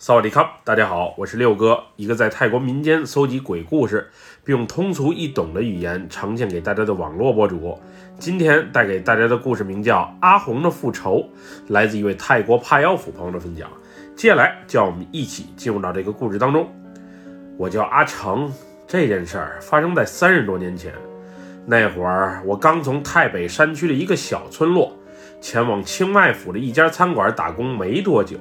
[0.00, 4.08] 萨瓦迪卡，大家好，我是六哥，一个在泰国民间搜集鬼故事，
[4.44, 7.76] 并用通俗易懂的语言呈现给大家的网络博主。
[8.16, 11.16] 今天带给大家的故事名叫《阿红的复仇》，
[11.72, 13.68] 来自一位泰国帕腰府朋友的分享。
[14.14, 16.72] 接下来，叫我们一起进入到这个故事当中。
[17.56, 18.52] 我叫阿成，
[18.86, 20.92] 这件事儿发生在三十多年前，
[21.66, 24.96] 那会儿我刚从泰北山区的一个小村落，
[25.40, 28.36] 前往清迈府的一家餐馆打工没多久。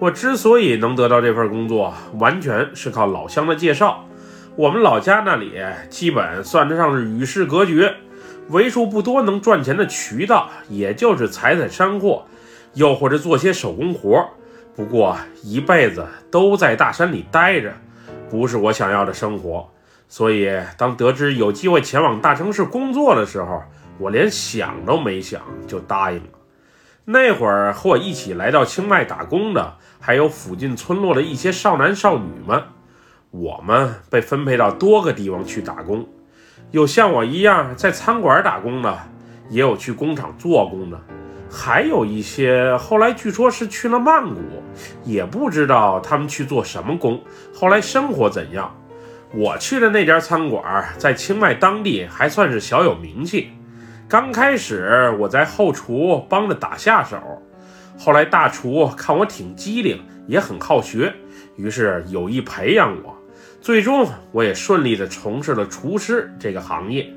[0.00, 4.06] 我之所以能得到这份工作，完全是靠老乡的介绍。
[4.56, 5.52] 我们老家那里
[5.90, 7.94] 基本算得上是与世隔绝，
[8.48, 12.24] 为数不多能赚钱的渠道，也就是采采山货，
[12.72, 14.26] 又或者做些手工活。
[14.74, 17.70] 不过一辈子都在大山里待着，
[18.30, 19.68] 不是我想要的生活。
[20.08, 23.62] 所以当得知有机会前往大城市工作的时候，
[23.98, 26.39] 我连想都没想就答应了。
[27.12, 29.78] 那会儿和我一起来到清迈打工的。
[30.02, 32.62] 还有附近村落的一些少男少女们，
[33.30, 36.06] 我们被分配到多个地方去打工，
[36.70, 38.98] 有像我一样在餐馆打工的，
[39.50, 40.98] 也有去工厂做工的，
[41.50, 44.40] 还有一些后来据说是去了曼谷，
[45.04, 47.20] 也不知道他们去做什么工，
[47.52, 48.74] 后来生活怎样。
[49.34, 53.50] 我去的那家餐馆在清迈当地还算是小有名气，
[54.10, 57.16] 刚开始我在后厨帮着打下手。
[57.96, 61.14] 后来大厨看我挺机灵，也很好学，
[61.54, 63.16] 于是有意培养我。
[63.60, 67.08] 最终，我也顺利地从事了厨师这个行业。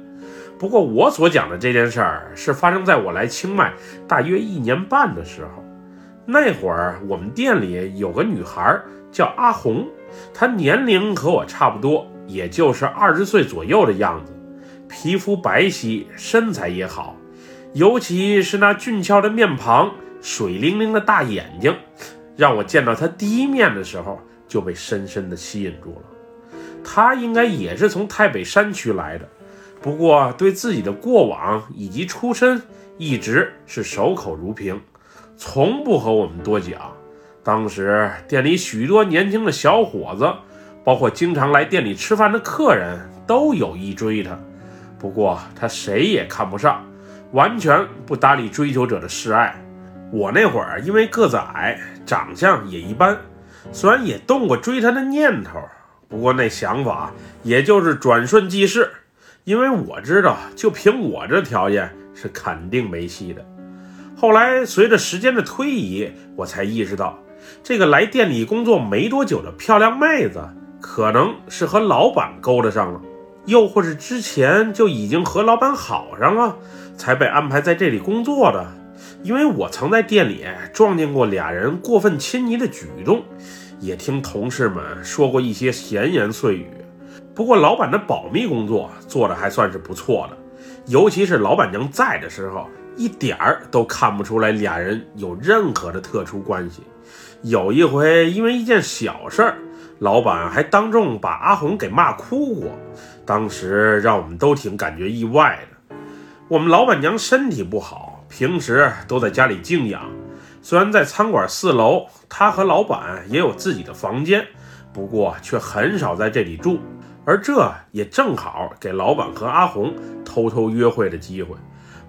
[0.60, 3.74] 不过，我所讲的这件事儿是发生在我来清迈
[4.08, 5.66] 大约一年半的时候。
[6.28, 8.80] 那会儿，我们店里有个女孩
[9.12, 9.88] 叫阿红，
[10.32, 14.33] 她年龄和我差不多，也就是二十岁左右的样子，
[14.94, 17.18] 皮肤白皙，身材也好，
[17.74, 19.92] 尤其是那俊俏的面庞。
[20.22, 21.76] 水灵灵的大眼睛，
[22.38, 26.48] 让我见到他第一面的时候就被深深的吸引住了。
[26.82, 29.28] 他应该也是从太北山区来的，
[29.82, 32.62] 不过对自己的过往以及出身
[32.98, 34.80] 一直是守口如瓶，
[35.36, 36.94] 从不和我们多讲。
[37.44, 40.32] 当时店里许多年轻的小伙子，
[40.86, 44.40] 包括经常来店里吃饭的客人，都有意追他，
[45.04, 46.82] 不过他谁也看不上，
[47.34, 49.54] 完全不搭理追求者的示爱。
[50.14, 53.18] 我那会儿因为个子矮，长相也一般，
[53.74, 55.60] 虽然也动过追她的念头，
[56.08, 57.12] 不过那想法
[57.44, 58.90] 也就是转瞬即逝，
[59.44, 63.46] 因为我知道，就凭我这条件是肯定没戏的。
[64.16, 67.20] 后来随着时间的推移，我才意识到，
[67.62, 70.48] 这个来店里工作没多久的漂亮妹子，
[70.80, 73.02] 可能是和老板勾搭上了，
[73.46, 76.56] 又或是之前就已经和老板好上了，
[76.98, 78.66] 才被安排在这里工作的。
[79.22, 83.24] 因为我曾在店里撞见过俩人过分亲昵的举动，
[83.80, 86.68] 也听同事们说过一些闲言碎语。
[87.34, 90.38] 不过老板的保密工作做得还算是不错的，
[90.88, 96.82] 尤其是老板娘在的时候，一点儿都看不出来俩人有任何的特殊关系。
[97.42, 99.58] 有一回因为一件小事儿，
[100.00, 102.70] 老板还当众把阿红给骂哭过，
[103.26, 105.96] 当时让我们都挺感觉意外的。
[106.48, 108.12] 我们老板娘身体不好。
[108.30, 110.10] 平时都在家里静养，
[110.60, 114.44] 虽然在餐馆四楼，她和老板也有自己的房间，
[114.92, 116.80] 不过却很少在这里住。
[117.26, 119.94] 而这也正好给老板和阿红
[120.26, 121.56] 偷偷约会的机会。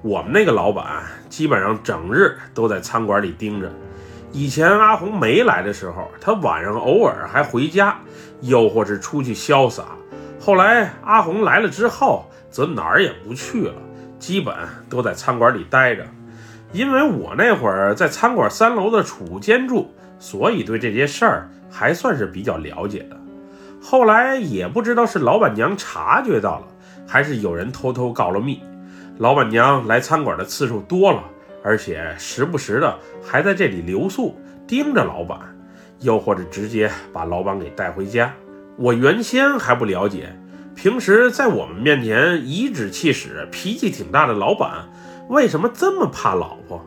[0.00, 3.70] 我们那个老板基本上整日都在餐馆里盯着。
[4.32, 7.98] 以前阿红没来的时候，他晚上偶尔还回家，
[8.40, 9.84] 又或是出去潇洒。
[10.44, 13.72] 后来阿红来了之后，则哪儿也不去了。
[14.18, 14.54] 基本
[14.90, 16.06] 都在餐馆里待着，
[16.70, 23.16] 因为我那会儿在餐馆三楼的储物间住，所以对这些事儿还算是比较了解的。
[23.80, 26.66] 后来也不知道是老板娘察觉到了，
[27.06, 28.62] 还是有人偷偷告了密。
[29.16, 31.24] 老板娘来餐馆的次数多了，
[31.62, 35.40] 而且时不时的还在这里留宿，盯着老板，
[36.00, 38.30] 又或者直接把老板给带回家。
[38.76, 40.36] 我原先还不了解。
[40.74, 44.88] 平时在我们面前颐指气使、脾气挺大的老板，
[45.28, 46.84] 为什么这么怕老婆？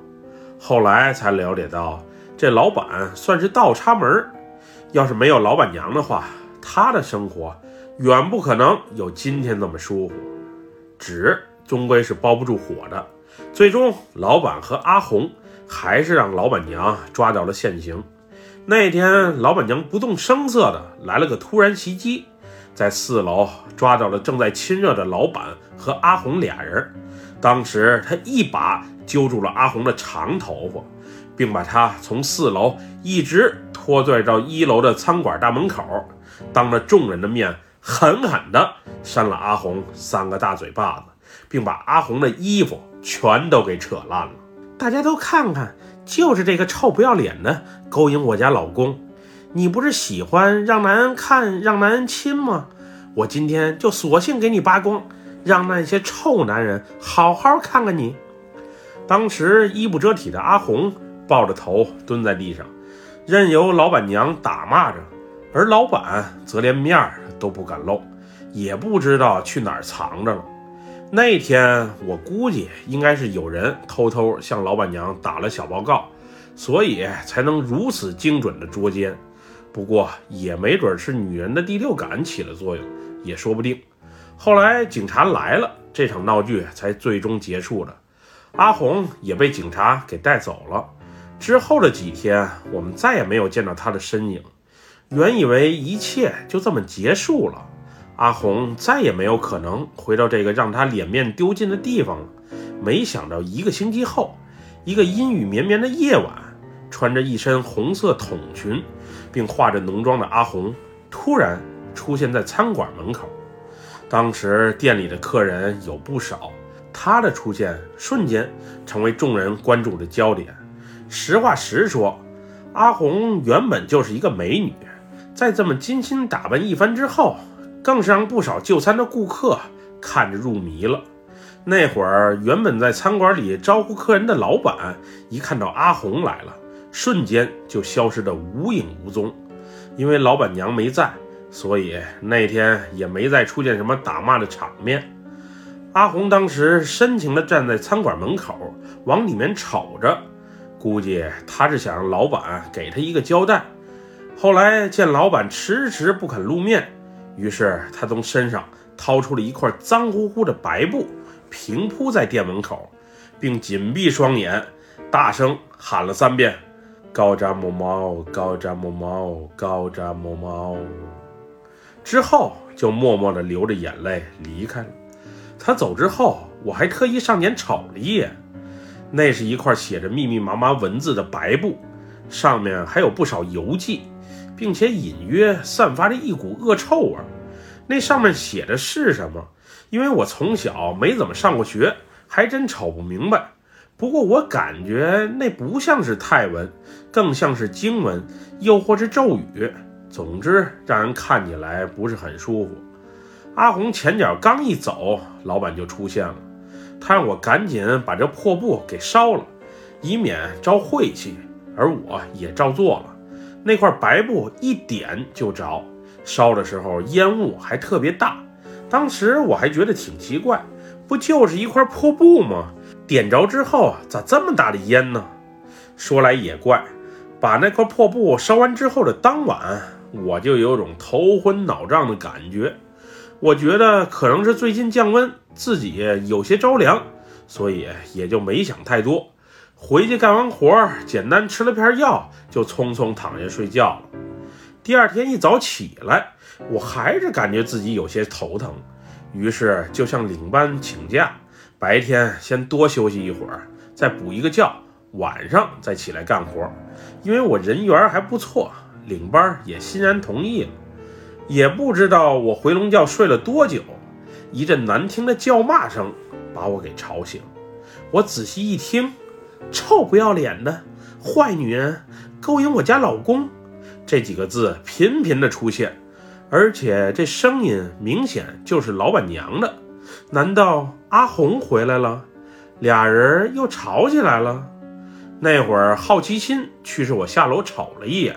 [0.59, 2.03] 后来才了解到，
[2.35, 4.25] 这老板算是倒插门。
[4.91, 6.25] 要是没有老板娘的话，
[6.61, 7.55] 他的生活
[7.99, 10.15] 远不可能有今天这么舒服。
[10.99, 13.07] 纸终归是包不住火的，
[13.53, 15.29] 最终老板和阿红
[15.67, 18.03] 还是让老板娘抓到了现行。
[18.69, 22.25] 那天，老板娘不动声色的来了个突然袭击。
[22.75, 23.47] 在四楼
[23.77, 25.45] 抓到了正在亲热的老板
[25.77, 26.93] 和阿红俩人。
[27.39, 30.81] 当时她一把揪住了阿红的长头发，
[31.37, 36.05] 并把他从四楼一直拖拽到一楼的餐馆大门口，
[36.51, 41.05] 当着众人的面狠狠地扇了阿红三个大嘴巴子，
[41.47, 44.33] 并把阿红的衣服全都给扯烂了。
[44.77, 45.75] 大家都看看，
[46.07, 48.97] 就是这个臭不要脸的勾引我家老公。
[49.53, 52.67] 你不是喜欢让男人看、让男人亲吗？
[53.13, 55.03] 我今天就索性给你扒光，
[55.43, 58.15] 让那些臭男人好好看看你。
[59.07, 60.93] 当时衣不遮体的阿红
[61.27, 62.65] 抱着头蹲在地上，
[63.25, 64.97] 任由老板娘打骂着，
[65.53, 68.01] 而老板则连面儿都不敢露，
[68.53, 70.43] 也不知道去哪儿藏着了。
[71.09, 76.09] 那天我估计应该是有人偷偷向老板娘打了小报告，
[76.53, 79.17] 所以才能如此精准的捉奸。
[79.71, 82.85] 不过也没准是女人的第六感起了作用，
[83.23, 83.79] 也说不定。
[84.35, 87.95] 后来警察来了，这场闹剧才最终结束了。
[88.53, 90.85] 阿红也被警察给带走了。
[91.39, 94.43] 之后的几天，我们再也没有见到她的身影。
[95.09, 97.65] 原以为一切就这么结束了，
[98.17, 102.25] 阿红再也没有可能回到这个让她脸面丢尽的地方了。
[102.83, 104.37] 没想到一个星期后，
[104.83, 106.31] 一个阴雨绵绵的夜晚，
[106.91, 108.83] 穿着一身红色筒裙。
[109.31, 110.73] 并化着浓妆的阿红
[111.11, 111.61] 突然
[111.93, 113.29] 出现在餐馆门口。
[114.09, 116.51] 当时店里的客人有不少，
[116.93, 118.49] 她的出现瞬间
[118.85, 120.55] 成为众人关注的焦点。
[121.09, 122.19] 实话实说，
[122.73, 124.73] 阿红原本就是一个美女，
[125.35, 127.35] 在这么精心打扮一番之后，
[127.83, 129.59] 更是让不少就餐的顾客
[130.01, 131.01] 看着入迷了。
[131.63, 134.95] 那会儿，原本在餐馆里招呼客人的老板，
[135.29, 136.55] 一看到阿红来了。
[136.89, 139.31] 瞬间就消失得无影无踪，
[139.97, 141.11] 因为老板娘没在，
[141.51, 145.13] 所以那天也没再出现什么打骂的场面。
[145.93, 148.73] 阿红当时深情地站在餐馆门口，
[149.03, 150.17] 往里面瞅着，
[150.79, 153.65] 估计她是想让老板给她一个交代。
[154.37, 156.87] 后来见老板迟迟不肯露面，
[157.37, 158.67] 于是他从身上
[158.97, 161.05] 掏出了一块脏乎乎的白布，
[161.49, 162.91] 平铺在店门口，
[163.39, 164.61] 并紧闭双眼，
[165.11, 166.55] 大声喊了三遍。
[167.13, 170.75] 高扎木猫，高扎木猫，高扎木猫。
[172.03, 174.87] 之后就默默地流着眼泪离开了。
[175.59, 178.35] 他走之后，我还特意上前瞅了一眼，
[179.11, 181.77] 那是一块写着密密麻麻文字的白布，
[182.29, 184.03] 上面还有不少油迹，
[184.57, 187.15] 并且隐约散发着一股恶臭味。
[187.85, 189.47] 那上面写的是什么？
[189.91, 191.95] 因为我从小没怎么上过学，
[192.27, 193.51] 还真瞅不明白。
[193.95, 196.69] 不过我感觉那不像是泰文，
[197.11, 198.21] 更像是经文，
[198.59, 199.71] 又或是咒语。
[200.09, 202.71] 总之，让人看起来不是很舒服。
[203.55, 206.35] 阿红前脚刚一走，老板就出现了，
[206.99, 209.45] 他让我赶紧把这破布给烧了，
[210.01, 211.35] 以免招晦气。
[211.75, 213.16] 而我也照做了。
[213.67, 215.83] 那块白布一点就着，
[216.23, 218.37] 烧的时候烟雾还特别大。
[218.89, 220.63] 当时我还觉得挺奇怪，
[221.05, 222.71] 不就是一块破布吗？
[223.05, 225.25] 点着之后啊咋这么大的烟呢？
[225.97, 226.81] 说来也怪，
[227.41, 229.81] 把那块破布烧完之后的当晚，
[230.13, 232.73] 我就有种头昏脑胀的感觉。
[233.41, 237.03] 我觉得可能是最近降温，自己有些着凉，
[237.47, 239.27] 所以也就没想太多。
[239.79, 244.19] 回去干完活，简单吃了片药，就匆匆躺下睡觉了。
[244.83, 246.31] 第二天一早起来，
[246.71, 248.73] 我还是感觉自己有些头疼，
[249.33, 251.31] 于是就向领班请假。
[251.77, 254.75] 白天先多休息一会儿，再补一个觉，
[255.11, 256.67] 晚上再起来干活。
[257.21, 258.71] 因为我人缘还不错，
[259.05, 260.69] 领班也欣然同意了。
[261.47, 263.83] 也不知道我回笼觉睡了多久，
[264.51, 266.11] 一阵难听的叫骂声
[266.51, 267.41] 把我给吵醒。
[268.09, 269.13] 我仔细一听
[269.71, 270.81] ，“臭不要脸的
[271.23, 272.03] 坏女人，
[272.41, 273.49] 勾引我家老公”
[274.05, 275.97] 这几个字频频的出现，
[276.49, 279.73] 而且这声音明显就是老板娘的。
[280.31, 282.23] 难道阿红回来了？
[282.79, 284.65] 俩人又吵起来了。
[285.39, 288.35] 那会儿好奇心驱使我下楼瞅了一眼，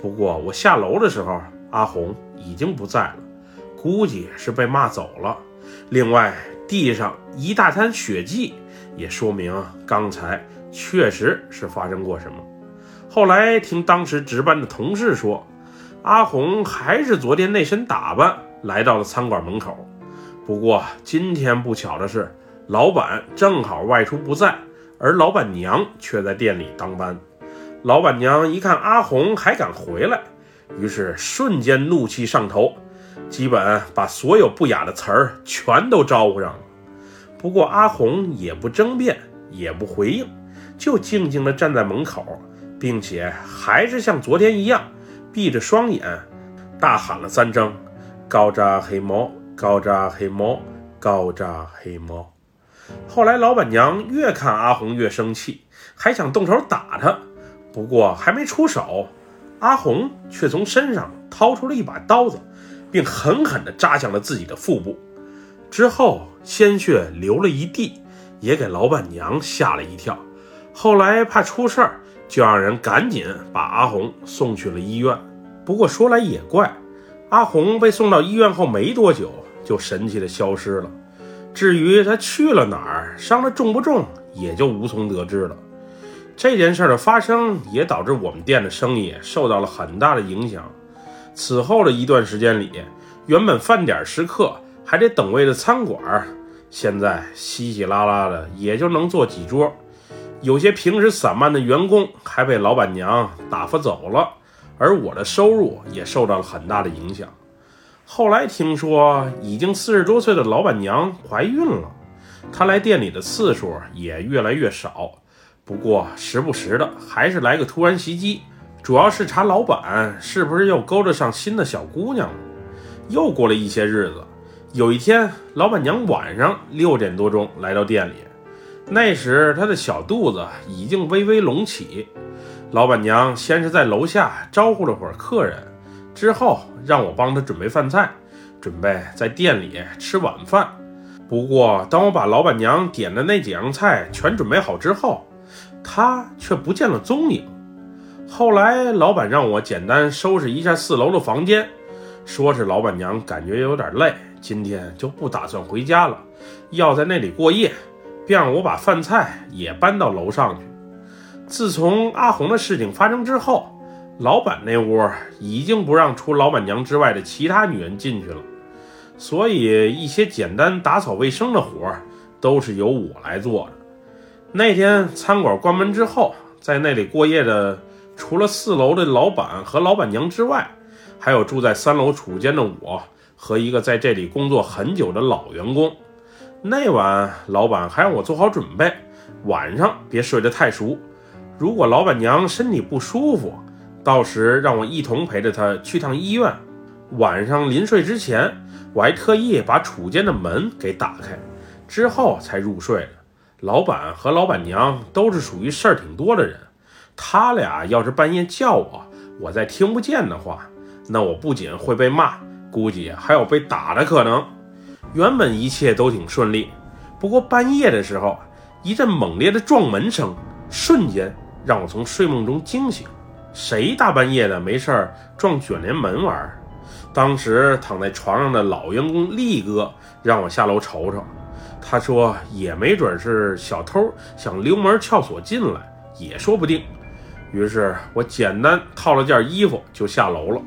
[0.00, 3.16] 不过我下楼的时候，阿红已经不在了，
[3.76, 5.36] 估计是被骂走了。
[5.90, 6.34] 另外，
[6.68, 8.54] 地上一大滩血迹，
[8.96, 9.54] 也说明
[9.86, 12.38] 刚才确实是发生过什么。
[13.10, 15.46] 后来听当时值班的同事说，
[16.02, 19.86] 阿红还是昨天那身打扮来到了餐馆门口。
[20.46, 22.34] 不过今天不巧的是，
[22.66, 24.56] 老板正好外出不在，
[24.98, 27.18] 而老板娘却在店里当班。
[27.82, 30.20] 老板娘一看阿红还敢回来，
[30.78, 32.76] 于是瞬间怒气上头，
[33.28, 36.58] 基本把所有不雅的词儿全都招呼上了。
[37.42, 39.18] 不过阿红也不争辩，
[39.50, 40.24] 也不回应，
[40.78, 42.40] 就静静地站在门口，
[42.78, 44.84] 并且还是像昨天一样
[45.32, 46.20] 闭着双眼，
[46.78, 47.74] 大喊了三声
[48.28, 50.60] ：“高扎黑猫，高扎黑猫，
[51.00, 52.32] 高扎黑猫。”
[53.08, 55.62] 后来老板娘越看阿红越生气，
[55.96, 57.18] 还想动手打他，
[57.72, 59.08] 不过还没出手，
[59.58, 62.38] 阿红却从身上掏出了一把刀子，
[62.90, 64.98] 并狠狠地扎向了自己的腹部，
[65.72, 67.94] 之后鲜血流了一地。
[68.42, 70.18] 也给老板娘吓了一跳，
[70.74, 75.16] 后来怕出事儿，就让人赶紧把阿红送去了医院。
[75.64, 76.76] 不过说来也怪，
[77.28, 79.32] 阿红被送到医院后没多久，
[79.64, 80.90] 就神奇的消失了。
[81.54, 85.56] 至于她去了哪儿，伤的重不重，也就无从得知了。
[86.36, 90.68] 这件事的发生，也导致我们店的生意受到了很大的影响。
[91.32, 92.72] 此后的一段时间里，
[93.26, 96.26] 原本饭点时刻还得等位的餐馆。
[96.70, 99.70] 现在稀稀拉拉的也就能坐几桌，
[100.40, 104.26] 有些平时散漫的员工还被老板娘打发走了，
[104.78, 107.28] 而我的收入也受到了很大的影响。
[108.06, 111.90] 后来听说已经四十多岁的老板娘怀孕了，
[112.50, 115.12] 她来店里的次数也越来越少，
[115.64, 118.40] 不过时不时的还是来个突然袭击，
[118.82, 122.34] 主要是查老板是不是又勾搭上新的小姑娘了。
[123.10, 124.24] 又过了一些日子。
[124.72, 128.14] 有一天，老板娘晚上六点多钟来到店里，
[128.88, 132.08] 那时她的小肚子已经微微隆起。
[132.70, 135.58] 老板娘先是在楼下招呼了会儿客人，
[136.14, 138.10] 之后让我帮她准备饭菜，
[138.62, 140.66] 准备在店里吃晚饭。
[141.28, 145.26] 不过，当我把老板娘点的那几样菜全准备好之后，
[145.84, 147.46] 她却不见了踪影。
[148.26, 151.68] 后来，老板让我简单收拾一下四楼的房间，
[152.24, 154.14] 说是老板娘感觉有点累。
[154.42, 156.18] 今天就不打算回家了，
[156.70, 157.72] 要在那里过夜，
[158.26, 160.64] 便让我把饭菜也搬到楼上去。
[161.46, 163.72] 自从阿红的事情发生之后，
[164.18, 165.08] 老板那屋
[165.38, 168.42] 已经不让除老板娘之外的其他女人进去了，
[169.16, 171.94] 所以一些简单打扫卫生的活
[172.40, 173.72] 都是由我来做的。
[174.50, 177.78] 那天餐馆关门之后，在那里过夜的，
[178.16, 180.68] 除了四楼的老板和老板娘之外，
[181.20, 183.00] 还有住在三楼储物间的我。
[183.44, 185.96] 和一个在这里工作很久的老员工，
[186.62, 188.94] 那晚老板还让我做好准备，
[189.46, 190.96] 晚上别睡得太熟。
[191.58, 193.52] 如果老板娘身体不舒服，
[194.04, 196.54] 到时让我一同陪着她去趟医院。
[197.18, 198.48] 晚上临睡之前，
[198.94, 201.36] 我还特意把储间的门给打开，
[201.88, 203.08] 之后才入睡的。
[203.58, 206.56] 老板和老板娘都是属于事儿挺多的人，
[207.16, 209.04] 他俩要是半夜叫我，
[209.40, 210.64] 我再听不见的话，
[211.08, 212.38] 那我不仅会被骂。
[212.72, 214.44] 估计还有被打的可能。
[215.12, 216.70] 原本一切都挺顺利，
[217.20, 218.38] 不过半夜的时候，
[218.82, 220.34] 一阵猛烈的撞门声，
[220.70, 221.32] 瞬间
[221.66, 223.06] 让我从睡梦中惊醒。
[223.52, 226.50] 谁大半夜的没事儿撞卷帘门玩？
[227.12, 231.22] 当时躺在床上的老员工力哥让我下楼瞅瞅，
[231.78, 235.80] 他说也没准是小偷想溜门撬锁进来，
[236.18, 236.82] 也说不定。
[237.52, 240.62] 于是我简单套了件衣服就下楼了。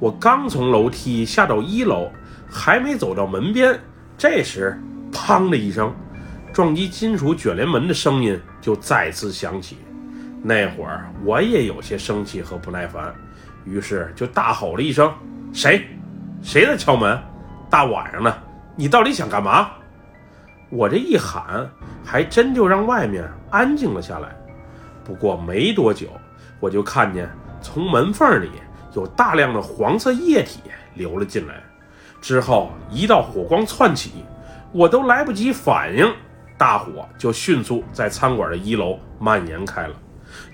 [0.00, 2.10] 我刚从楼梯下到一楼，
[2.50, 3.78] 还没走到门边，
[4.16, 4.80] 这时
[5.12, 5.94] “砰”的一声，
[6.54, 9.76] 撞击金属卷帘门的声音就再次响起。
[10.42, 13.14] 那会儿我也有些生气和不耐烦，
[13.66, 15.12] 于是就大吼了一声
[15.52, 15.84] ：“谁？
[16.40, 17.18] 谁在敲门？
[17.68, 18.42] 大晚上的，
[18.76, 19.70] 你到底想干嘛？”
[20.72, 21.68] 我这一喊，
[22.02, 24.34] 还真就让外面安静了下来。
[25.04, 26.06] 不过没多久，
[26.58, 27.28] 我就看见
[27.60, 28.48] 从门缝里。
[28.92, 30.60] 有大量的黄色液体
[30.94, 31.62] 流了进来，
[32.20, 34.24] 之后一道火光窜起，
[34.72, 36.12] 我都来不及反应，
[36.58, 39.94] 大火就迅速在餐馆的一楼蔓延开了。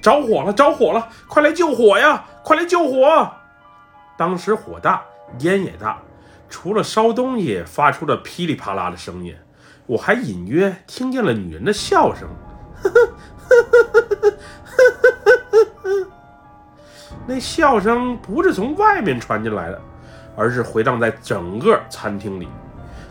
[0.00, 3.30] 着火了着火了，快来救火呀，快来救火。
[4.16, 5.02] 当时火大，
[5.40, 5.98] 烟也大，
[6.48, 9.34] 除了烧东西发出的噼里啪啦的声音，
[9.86, 12.28] 我还隐约听见了女人的笑声，
[12.82, 13.00] 哈哈
[13.48, 13.56] 哈
[13.92, 14.35] 哈哈哈。
[17.26, 19.80] 那笑声不是从外面传进来的，
[20.36, 22.48] 而是回荡在整个餐厅里。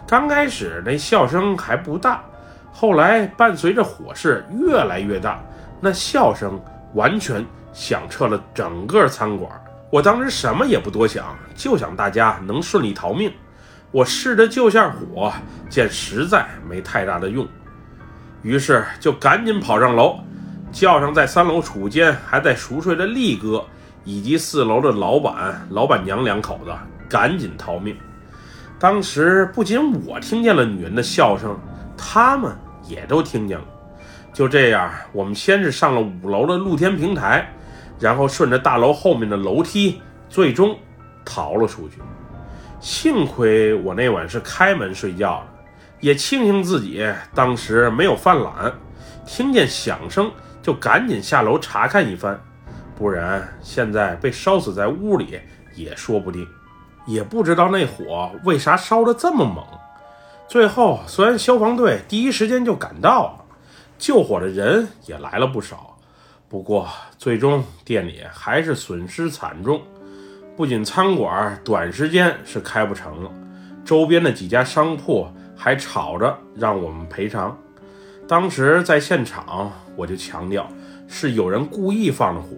[0.07, 2.23] 刚开始那笑声还不大，
[2.71, 5.43] 后来伴随着火势越来越大，
[5.81, 6.57] 那笑声
[6.93, 9.51] 完全响彻了整个餐馆。
[9.89, 13.31] 我当时什么也不多想，就想大家能顺利逃命。
[13.91, 15.31] 我试着救下火，
[15.69, 17.47] 见实在没太大的用，
[18.41, 20.19] 于是就赶紧跑上楼，
[20.71, 23.63] 叫上在三楼储间还在熟睡的力哥。
[24.05, 26.71] 以及四楼的老板、老板娘两口子
[27.09, 27.97] 赶紧逃命。
[28.79, 31.57] 当时不仅我听见了女人的笑声，
[31.97, 32.55] 他们
[32.87, 33.65] 也都听见了。
[34.31, 37.49] 就这样，我们先是上了五楼的露天平台，
[37.99, 40.77] 然后顺着大楼后面的楼梯，最终
[41.23, 41.95] 逃了出去。
[42.81, 45.63] 幸亏我那晚是开门睡觉的，
[46.01, 48.71] 也庆幸自己当时没有犯懒，
[49.25, 50.29] 听见响声
[50.61, 52.39] 就赶紧下楼查看一番，
[52.97, 55.39] 不然现在被烧死在屋里
[55.75, 56.47] 也说不定。
[57.05, 59.63] 也不知道那火为啥烧得这么猛。
[60.47, 63.45] 最后，虽然消防队第一时间就赶到了。
[63.97, 65.97] 救火的人也来了不少，
[66.49, 66.87] 不过
[67.17, 69.81] 最终店里还是损失惨重，
[70.57, 73.31] 不仅餐馆短时间是开不成了，
[73.85, 77.57] 周边的几家商铺还吵着让我们赔偿。
[78.27, 80.67] 当时在现场，我就强调
[81.07, 82.49] 是有人故意放的火，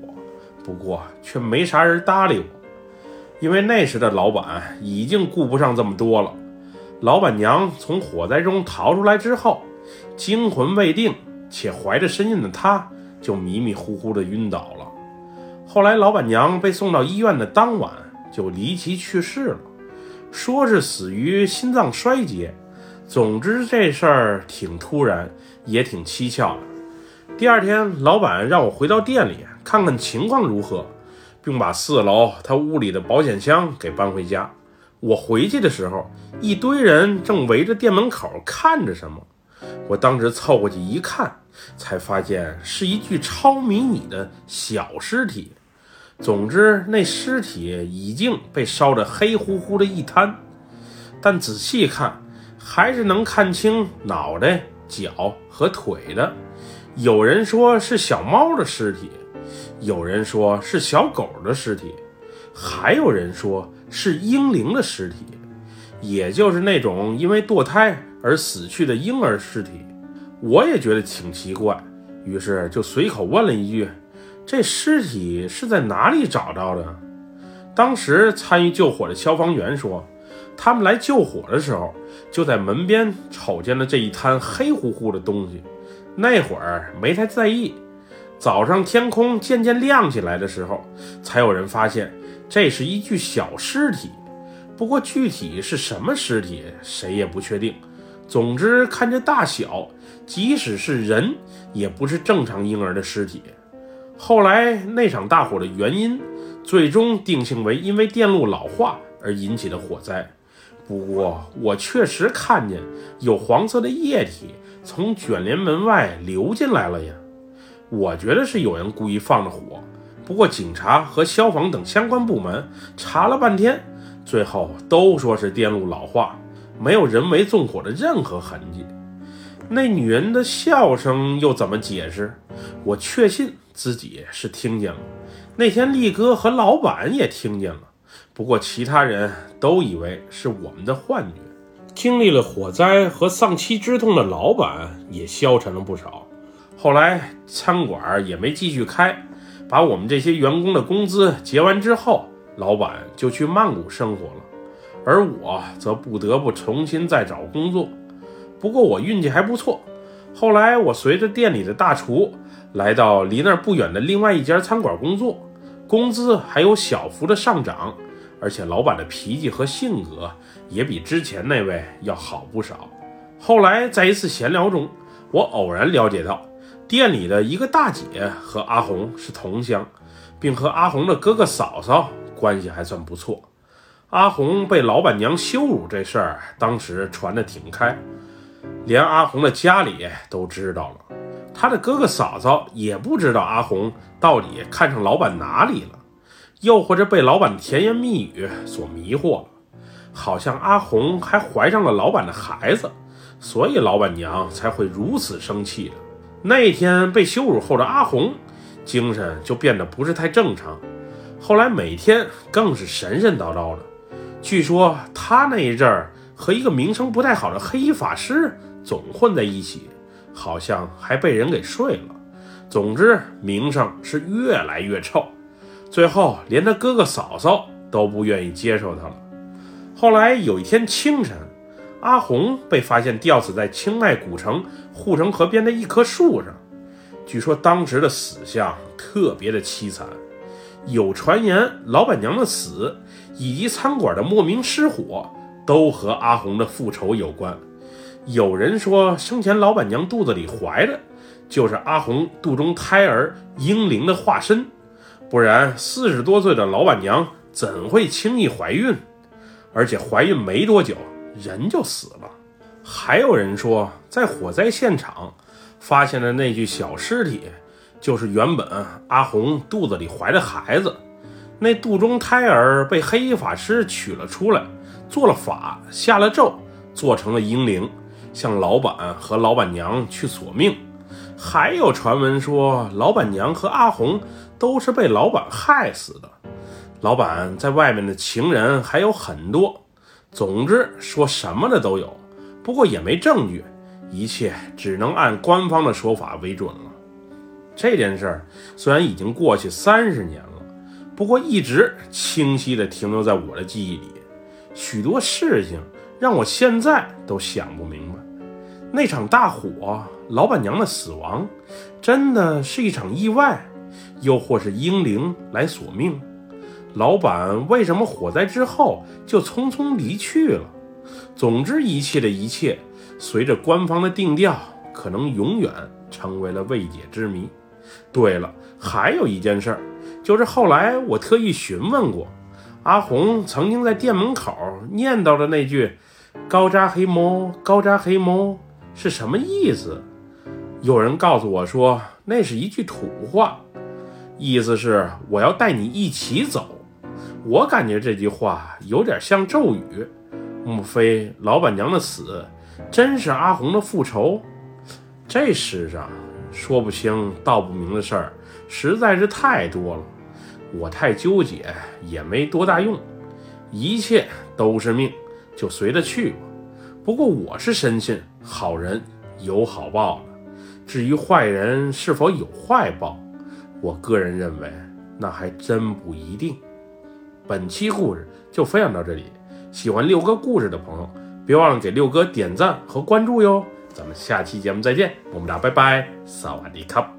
[0.68, 2.44] 不过却没啥人搭理我，
[3.40, 6.34] 因为那时的老板已经顾不上这么多了。
[7.00, 9.62] 老板娘从火灾中逃出来之后，
[10.18, 11.16] 惊魂未定。
[11.50, 12.90] 且怀着身孕的她
[13.22, 14.86] 就迷迷糊糊的晕倒了。
[15.66, 17.90] 后来老板娘被送到医院的当晚
[18.34, 19.58] 就离奇去世了，
[20.30, 22.54] 说是死于心脏衰竭。
[23.08, 25.30] 总之这事儿挺突然，
[25.64, 27.36] 也挺蹊跷的。
[27.38, 30.86] 第二天，老板让我回到店里看看情况如何，
[31.44, 34.50] 并把四楼他屋里的保险箱给搬回家。
[35.02, 36.10] 我回去的时候，
[36.40, 39.22] 一堆人正围着店门口看着什么。
[39.90, 41.30] 我当时凑过去一看，
[41.76, 45.52] 才发现是一具超迷你的小尸体。
[46.20, 50.34] 总之，那尸体已经被烧得黑乎乎的一滩，
[51.22, 52.24] 但仔细看，
[52.58, 56.32] 还是能看清脑袋、脚和腿的。
[56.96, 59.12] 有人说是小猫的尸体，
[59.80, 61.94] 有人说是小狗的尸体，
[62.54, 65.16] 还有人说是婴灵的尸体，
[66.02, 67.98] 也就是那种因为堕胎。
[68.24, 69.70] 而死去的婴儿尸体，
[70.42, 71.78] 我也觉得挺奇怪，
[72.26, 73.88] 于是就随口问了一句
[74.44, 76.84] ：“这尸体是在哪里找到的？”
[77.76, 80.06] 当时参与救火的消防员说，
[80.58, 81.94] 他们来救火的时候，
[82.32, 85.62] 就在门边瞅见了这一滩黑乎乎的东西，
[86.16, 87.76] 那会儿没太在意。
[88.40, 90.86] 早上天空渐渐亮起来的时候，
[91.24, 92.14] 才有人发现
[92.48, 94.10] 这是一具小尸体，
[94.78, 97.74] 不过具体是什么尸体，谁也不确定。
[98.28, 99.88] 总之，看这大小，
[100.26, 101.34] 即使是人，
[101.74, 103.42] 也不是正常婴儿的尸体。
[104.18, 106.20] 后来那场大火的原因，
[106.64, 110.30] 最终定性为因为电路老化而引起的火灾。
[110.88, 112.80] 不过，我确实看见
[113.20, 117.14] 有黄色的液体从卷帘门外流进来了呀。
[117.90, 119.82] 我觉得是有人故意放的火。
[120.26, 123.82] 不过，警察和消防等相关部门查了半天，
[124.26, 126.38] 最后都说是电路老化。
[126.80, 128.86] 没有人为纵火的任何痕迹，
[129.70, 132.34] 那女人的笑声又怎么解释？
[132.84, 135.00] 我确信自己是听见了。
[135.56, 137.82] 那天力哥和老板也听见了，
[138.34, 141.42] 不过其他人都以为是我们的幻觉。
[141.96, 146.28] 经历了火灾和丧妻之痛的老板也消沉了不少。
[146.80, 149.18] 后来餐馆也没继续开，
[149.68, 152.26] 把我们这些员工的工资结完之后，
[152.58, 154.44] 老板就去曼谷生活了。
[155.04, 157.90] 而我则不得不重新再找工作，
[158.60, 159.82] 不过我运气还不错。
[160.36, 162.32] 后来我随着店里的大厨
[162.74, 165.50] 来到离那儿不远的另外一家餐馆工作，
[165.88, 167.96] 工资还有小幅的上涨，
[168.40, 170.30] 而且老板的脾气和性格
[170.70, 172.88] 也比之前那位要好不少。
[173.40, 174.88] 后来在一次闲聊中，
[175.32, 176.46] 我偶然了解到
[176.88, 179.86] 店里的一个大姐和阿红是同乡，
[180.40, 183.42] 并和阿红的哥哥嫂嫂关系还算不错。
[184.10, 187.98] 阿红被老板娘羞辱这事儿，当时传得挺开，
[188.86, 191.18] 连阿红的家里都知道了。
[191.54, 196.00] 他的哥哥嫂嫂也不知道阿红到底看上老板哪里了，
[196.62, 199.48] 又或者被老板甜言蜜语所迷惑了。
[200.14, 202.90] 好像阿红还怀上了老板的孩子，
[203.42, 205.96] 所以老板娘才会如此生气的。
[206.48, 208.34] 那天被羞辱后的阿红，
[208.86, 210.80] 精神就变得不是太正常，
[211.42, 213.80] 后来每天更是神神叨叨的。
[214.42, 219.90] 据说他那一阵儿和一个名声不太好的黑衣法师总混在一起，
[220.34, 222.16] 好像还被人给睡了。
[222.70, 225.26] 总之，名声是越来越臭，
[225.92, 229.16] 最后连他哥哥嫂嫂都不愿意接受他了。
[229.98, 231.36] 后来有一天清晨，
[232.08, 236.56] 阿红被发现吊死在清迈古城护城河边的一棵树上。
[237.26, 240.08] 据说当时的死相特别的凄惨，
[240.86, 242.96] 有传言老板娘的死。
[243.40, 245.30] 以及餐馆的莫名失火，
[245.64, 247.56] 都和阿红的复仇有关。
[248.26, 251.00] 有人说，生前老板娘肚子里怀的，
[251.48, 254.66] 就是阿红肚中胎儿婴灵的化身，
[255.30, 258.96] 不然四十多岁的老板娘怎会轻易怀孕？
[259.72, 260.96] 而且怀孕没多久，
[261.42, 262.30] 人就死了。
[262.84, 265.34] 还有人说，在火灾现场
[265.80, 267.42] 发现的那具小尸体，
[268.00, 270.96] 就是原本阿红肚子里怀的孩子。
[271.60, 274.64] 那肚中胎儿被黑衣法师取了出来，
[275.10, 276.54] 做了法，下了咒，
[276.94, 277.90] 做成了婴灵，
[278.32, 280.78] 向老板和老板娘去索命。
[281.36, 284.22] 还有传闻说，老板娘和阿红
[284.58, 286.30] 都是被老板害死的。
[287.02, 289.87] 老板在外面的情人还有很多，
[290.38, 292.16] 总之说什么的都有，
[292.62, 293.64] 不过也没证据，
[294.12, 296.92] 一切只能按官方的说法为准了。
[297.76, 298.46] 这件事儿
[298.76, 300.62] 虽然已经过去三十年了，
[301.16, 304.12] 不过一直清晰地停留在我的记忆里。
[304.76, 305.80] 许多事情
[306.20, 308.20] 让我现在都想不明白，
[308.92, 311.48] 那场大火，老板娘的死亡，
[312.00, 313.68] 真的是一场意外，
[314.22, 316.22] 又或是英灵来索命？
[316.94, 320.62] 老板为什么火灾之后就匆匆离去了？
[321.36, 322.80] 总之，一切的一切，
[323.20, 324.56] 随着官方的定调，
[324.94, 325.72] 可能永远
[326.10, 327.48] 成为了未解之谜。
[328.12, 329.80] 对了，还有一件事儿，
[330.24, 332.28] 就是后来我特意询问过
[332.84, 334.58] 阿红，曾经在店门口
[334.92, 335.98] 念叨的那句
[336.50, 338.58] “高扎黑猫，高扎黑猫”
[338.96, 340.04] 是什么意思？
[340.82, 343.62] 有人告诉我说，那是一句土话，
[344.38, 346.77] 意思是我要带你一起走。
[347.46, 350.06] 我感觉这句话有点像咒语，
[350.66, 352.46] 莫非老板娘的死
[352.92, 354.42] 真是阿红的复仇？
[355.28, 356.10] 这世上
[356.52, 358.34] 说不清道不明的事儿
[358.68, 360.04] 实在是太多了，
[360.74, 361.66] 我太纠结
[362.04, 363.00] 也没多大用。
[363.72, 365.12] 一切都是命，
[365.56, 366.38] 就随着去吧。
[367.04, 369.02] 不过我是深信好人
[369.40, 370.40] 有好报的，
[370.86, 373.18] 至于坏人是否有坏报，
[373.82, 374.70] 我个人认为
[375.18, 376.58] 那还真不一定。
[377.48, 379.26] 本期故事就分享到这里，
[379.72, 381.10] 喜欢六哥故事的朋友，
[381.46, 383.64] 别忘了给六哥点赞和关注哟。
[383.94, 387.10] 咱们下期节目再见，我们俩拜拜，萨瓦迪卡。